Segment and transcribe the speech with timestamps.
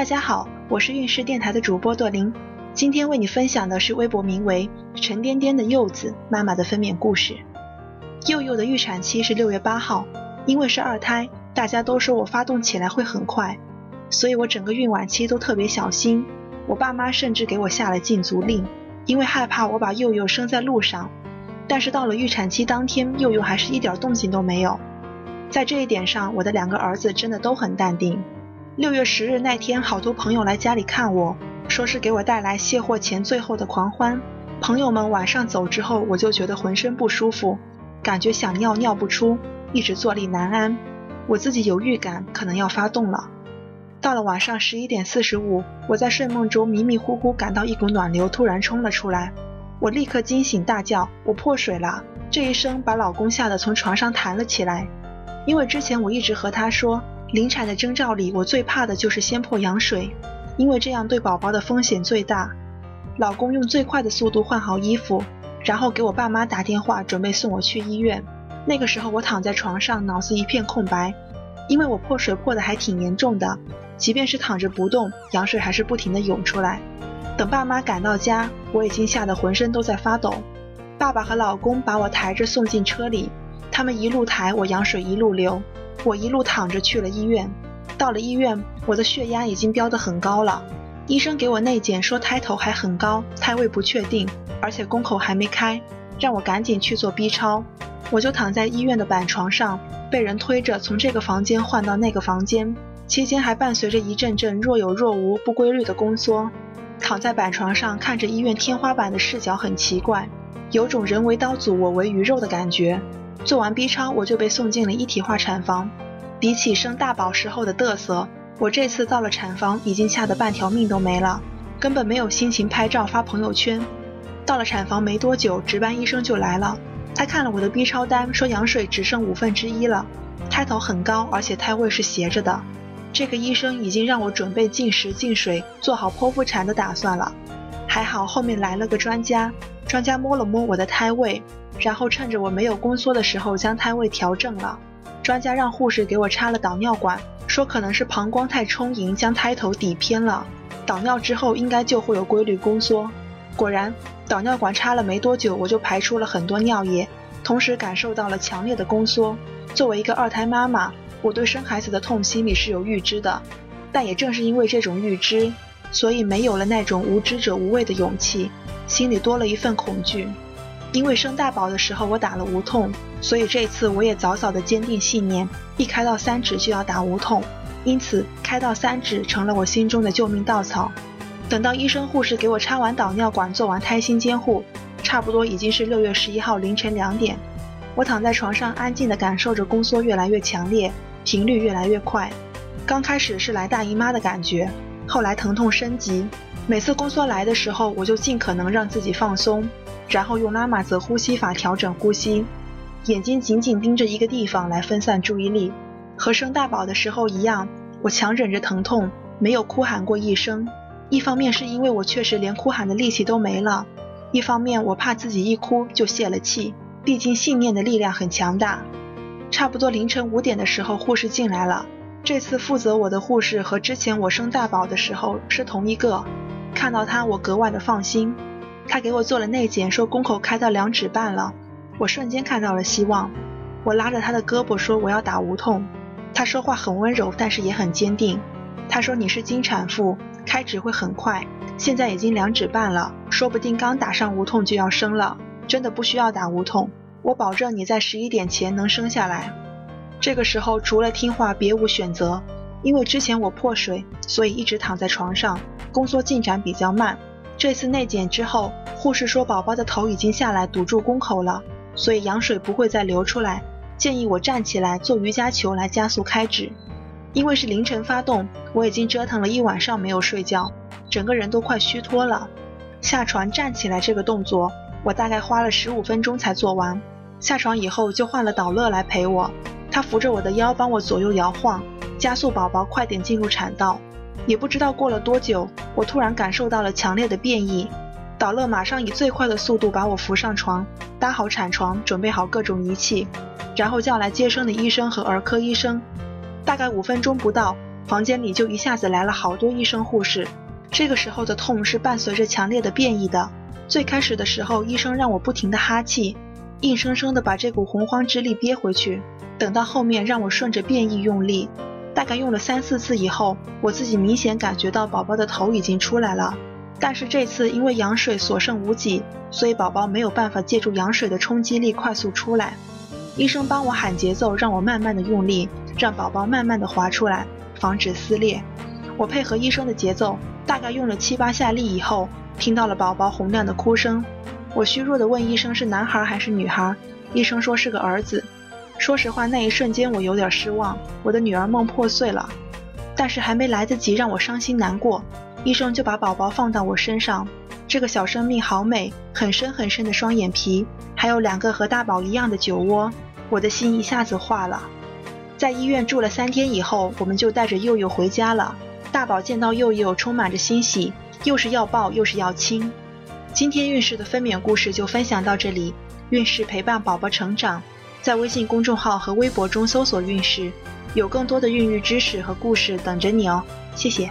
[0.00, 2.32] 大家好，我是运势电台的主播朵琳，
[2.72, 7.36] 今天为你分享的是微博名为“沉甸甸”的柚子妈妈的分娩故事。
[8.26, 10.06] 柚柚的预产期是六月八号，
[10.46, 13.58] 因为是二胎，大家都说我发动起来会很快，
[14.08, 16.24] 所以我整个孕晚期都特别小心。
[16.66, 18.64] 我爸妈甚至给我下了禁足令，
[19.04, 21.10] 因为害怕我把柚柚生在路上。
[21.68, 24.80] 但是到了预产期当天，柚柚还是一点动静都没有。
[25.50, 28.18] 在这一点上，我的两个儿子真的都很淡定。
[28.76, 31.36] 六月十日那天，好多朋友来家里看我，
[31.68, 34.20] 说是给我带来卸货前最后的狂欢。
[34.60, 37.58] 朋友们晚上走之后，我就觉得浑身不舒服，
[38.00, 39.36] 感觉想尿尿不出，
[39.72, 40.76] 一直坐立难安。
[41.26, 43.28] 我自己有预感，可能要发动了。
[44.00, 49.32] 到了晚上十一点四十五，我在睡梦中迷迷糊糊感到一股暖流突然冲了出来，
[49.80, 54.86] 我立刻惊醒，大叫：“我破水了！”这一声把老公吓得从床上弹了起来，
[55.44, 57.02] 因为之前我一直和他说。
[57.32, 60.10] 临产的征兆里，我最怕的就是先破羊水，
[60.56, 62.50] 因为这样对宝宝的风险最大。
[63.18, 65.22] 老公用最快的速度换好衣服，
[65.64, 68.24] 然后给我爸妈打电话，准备送我去医院。
[68.66, 71.14] 那个时候我躺在床上，脑子一片空白，
[71.68, 73.58] 因为我破水破的还挺严重的，
[73.96, 76.80] 即便是躺着不动，羊水还是不停的涌出来。
[77.38, 80.34] 等爸妈赶到家，我已经吓得浑身都在发抖。
[80.98, 83.30] 爸爸和老公把我抬着送进车里，
[83.70, 85.62] 他们一路抬我，羊水一路流。
[86.02, 87.50] 我一路躺着去了医院，
[87.98, 90.62] 到了医院，我的血压已经飙得很高了。
[91.06, 94.28] 医生给我内检说胎头还很高，胎位不确定，
[94.62, 95.80] 而且宫口还没开，
[96.18, 97.62] 让我赶紧去做 B 超。
[98.10, 99.78] 我就躺在医院的板床上，
[100.10, 102.74] 被人推着从这个房间换到那个房间，
[103.06, 106.50] 期间还伴随着一阵阵若有若无、不规律的宫缩。
[106.98, 110.28] 躺在板床上看着医院天花板的视角很奇怪，
[110.70, 113.00] 有种人为刀俎我为鱼肉的感觉。
[113.44, 115.90] 做完 B 超，我就被送进了一体化产房。
[116.38, 121.40] 比起生大宝时候的嘚瑟，我这次到了产房已经吓得半条命都没了，
[121.78, 123.80] 根本没有心情拍照发朋友圈。
[124.46, 126.78] 到了产房没多久，值班医生就来了。
[127.14, 130.06] 他看了我的 B 超单，说羊水只剩五分之一了，
[130.48, 132.60] 胎头很高，而且胎位是斜着的。
[133.12, 137.32] 这个医生已经让我准备进食进水，做好剖腹产的打算了。
[137.86, 139.52] 还好后面来了个专家，
[139.86, 141.42] 专家摸了摸我的胎位。
[141.80, 144.78] 然后趁着我没有宫缩的时候，将胎位调正了。
[145.22, 150.46] 专家让护士给我插了导尿管，说可能是膀胱太充盈，将胎头抵偏了。
[150.86, 153.10] 导尿之后应该就会有规律宫缩。
[153.56, 153.92] 果然，
[154.28, 157.08] 导尿管插了没多久，我就排出了很多尿液，
[157.44, 159.36] 同时感受到了强烈的宫缩。
[159.74, 160.92] 作为一个二胎妈妈，
[161.22, 163.40] 我对生孩子的痛心里是有预知的，
[163.92, 165.52] 但也正是因为这种预知，
[165.92, 168.50] 所以没有了那种无知者无畏的勇气，
[168.86, 170.26] 心里多了一份恐惧。
[170.92, 172.90] 因为生大宝的时候我打了无痛，
[173.20, 177.42] 所以这次我也早早的坚定信念，一开到三指就要打无痛，
[177.84, 180.90] 因此开到三指成了我心中的救命稻草。
[181.48, 184.64] 等到医生护士给我插完导尿管，做完胎心监护，
[185.02, 187.36] 差不多已经是六月十一号凌晨两点。
[187.94, 190.92] 我躺在床上安静的感受着宫缩越来越强烈，
[191.24, 192.30] 频率越来越快。
[192.86, 194.68] 刚开始是来大姨妈的感觉，
[195.06, 196.26] 后来疼痛升级，
[196.66, 199.68] 每次宫缩来的时候，我就尽可能让自己放松。
[200.10, 202.44] 然后用拉玛泽呼吸法调整呼吸，
[203.04, 205.72] 眼睛紧紧盯着一个地方来分散注意力。
[206.16, 207.68] 和生大宝的时候一样，
[208.02, 210.68] 我强忍着疼痛，没有哭喊过一声。
[211.08, 213.86] 一方面是因为我确实连哭喊的力气都没了，
[214.32, 216.74] 一方面我怕自己一哭就泄了气。
[217.04, 218.82] 毕竟信念的力量很强大。
[219.50, 221.86] 差不多凌晨五点的时候，护士进来了。
[222.22, 226.24] 这次负责我的护士和之前我生大宝的时候是同一个，
[226.74, 228.34] 看到他我格外的放心。
[228.90, 231.54] 他给我做了内检，说宫口开到两指半了，
[231.96, 233.30] 我瞬间看到了希望。
[233.84, 235.86] 我拉着他的胳膊说我要打无痛。
[236.34, 238.40] 他说话很温柔，但是也很坚定。
[238.88, 241.46] 他说你是经产妇，开指会很快，
[241.78, 246.90] 现在已经两指半了，说不定刚打上无痛就要生了，真的不需要打无痛，
[247.22, 249.54] 我保证你在十一点前能生下来。
[250.20, 252.42] 这个时候除了听话别无选择，
[252.82, 255.60] 因为之前我破水，所以一直躺在床上，
[255.92, 257.16] 宫缩进展比较慢。
[257.60, 261.62] 这次内检之后，护士说宝宝的头已经下来堵住宫口了，
[261.94, 263.62] 所以羊水不会再流出来，
[263.98, 266.72] 建议我站起来做瑜伽球来加速开指。
[267.34, 270.72] 因为是凌晨发动，我已经折腾了一晚上没有睡觉，
[271.10, 272.48] 整个人都快虚脱了。
[273.02, 274.72] 下床站起来这个动作，
[275.04, 276.98] 我大概花了十五分钟才做完。
[277.40, 279.50] 下床以后就换了导乐来陪我，
[279.90, 281.82] 他扶着我的腰帮我左右摇晃，
[282.18, 284.00] 加速宝宝快点进入产道。
[284.46, 285.68] 也不知道过了多久，
[286.00, 287.86] 我突然感受到了强烈的变异。
[288.38, 290.86] 导乐马上以最快的速度把我扶上床，
[291.18, 293.28] 搭好产床，准备好各种仪器，
[293.76, 296.00] 然后叫来接生的医生和儿科医生。
[296.64, 297.76] 大概五分钟不到，
[298.06, 300.48] 房间里就一下子来了好多医生护士。
[300.90, 303.50] 这个时候的痛是伴随着强烈的变异的。
[303.86, 306.34] 最开始的时候，医生让我不停的哈气，
[306.80, 309.20] 硬生生的把这股洪荒之力憋回去。
[309.58, 311.68] 等到后面让我顺着变异用力，
[312.14, 316.54] 大概用了三四次以后，我自己明显感觉到宝宝的头已经出来了。
[316.98, 322.74] 但是这次因为羊水所剩无几，所以宝宝没有办法借助羊水的冲击力快速出来。
[323.36, 328.62] 医生帮我喊节奏，让我慢慢的用力，让宝宝慢慢的滑出来，防止撕裂。
[329.16, 330.36] 我配合医生的节奏，
[330.66, 332.28] 大概用了七八下力以后，
[332.58, 334.22] 听到了宝宝洪亮的哭声。
[334.74, 336.94] 我虚弱的问医生是男孩还是女孩，
[337.32, 338.44] 医生说是个儿子。
[339.00, 342.46] 说实话，那一瞬间我有点失望，我的女儿梦破碎了。
[343.16, 345.24] 但是还没来得及让我伤心难过，
[345.64, 347.48] 医生就把宝宝放到我身上。
[347.88, 350.84] 这个小生命好美，很深很深的双眼皮，
[351.16, 353.10] 还有两个和大宝一样的酒窝，
[353.48, 354.82] 我的心一下子化了。
[355.56, 358.76] 在医院住了三天以后，我们就带着佑佑回家了。
[359.10, 361.10] 大宝见到佑佑，充满着欣喜，
[361.44, 362.92] 又是要抱又是要亲。
[363.54, 365.94] 今天孕氏的分娩故事就分享到这里，
[366.28, 367.82] 孕氏陪伴宝宝成长。
[368.22, 370.70] 在微信公众号和微博中搜索“运势”，
[371.14, 373.62] 有更多的孕育知识和故事等着你哦。
[373.94, 374.30] 谢谢。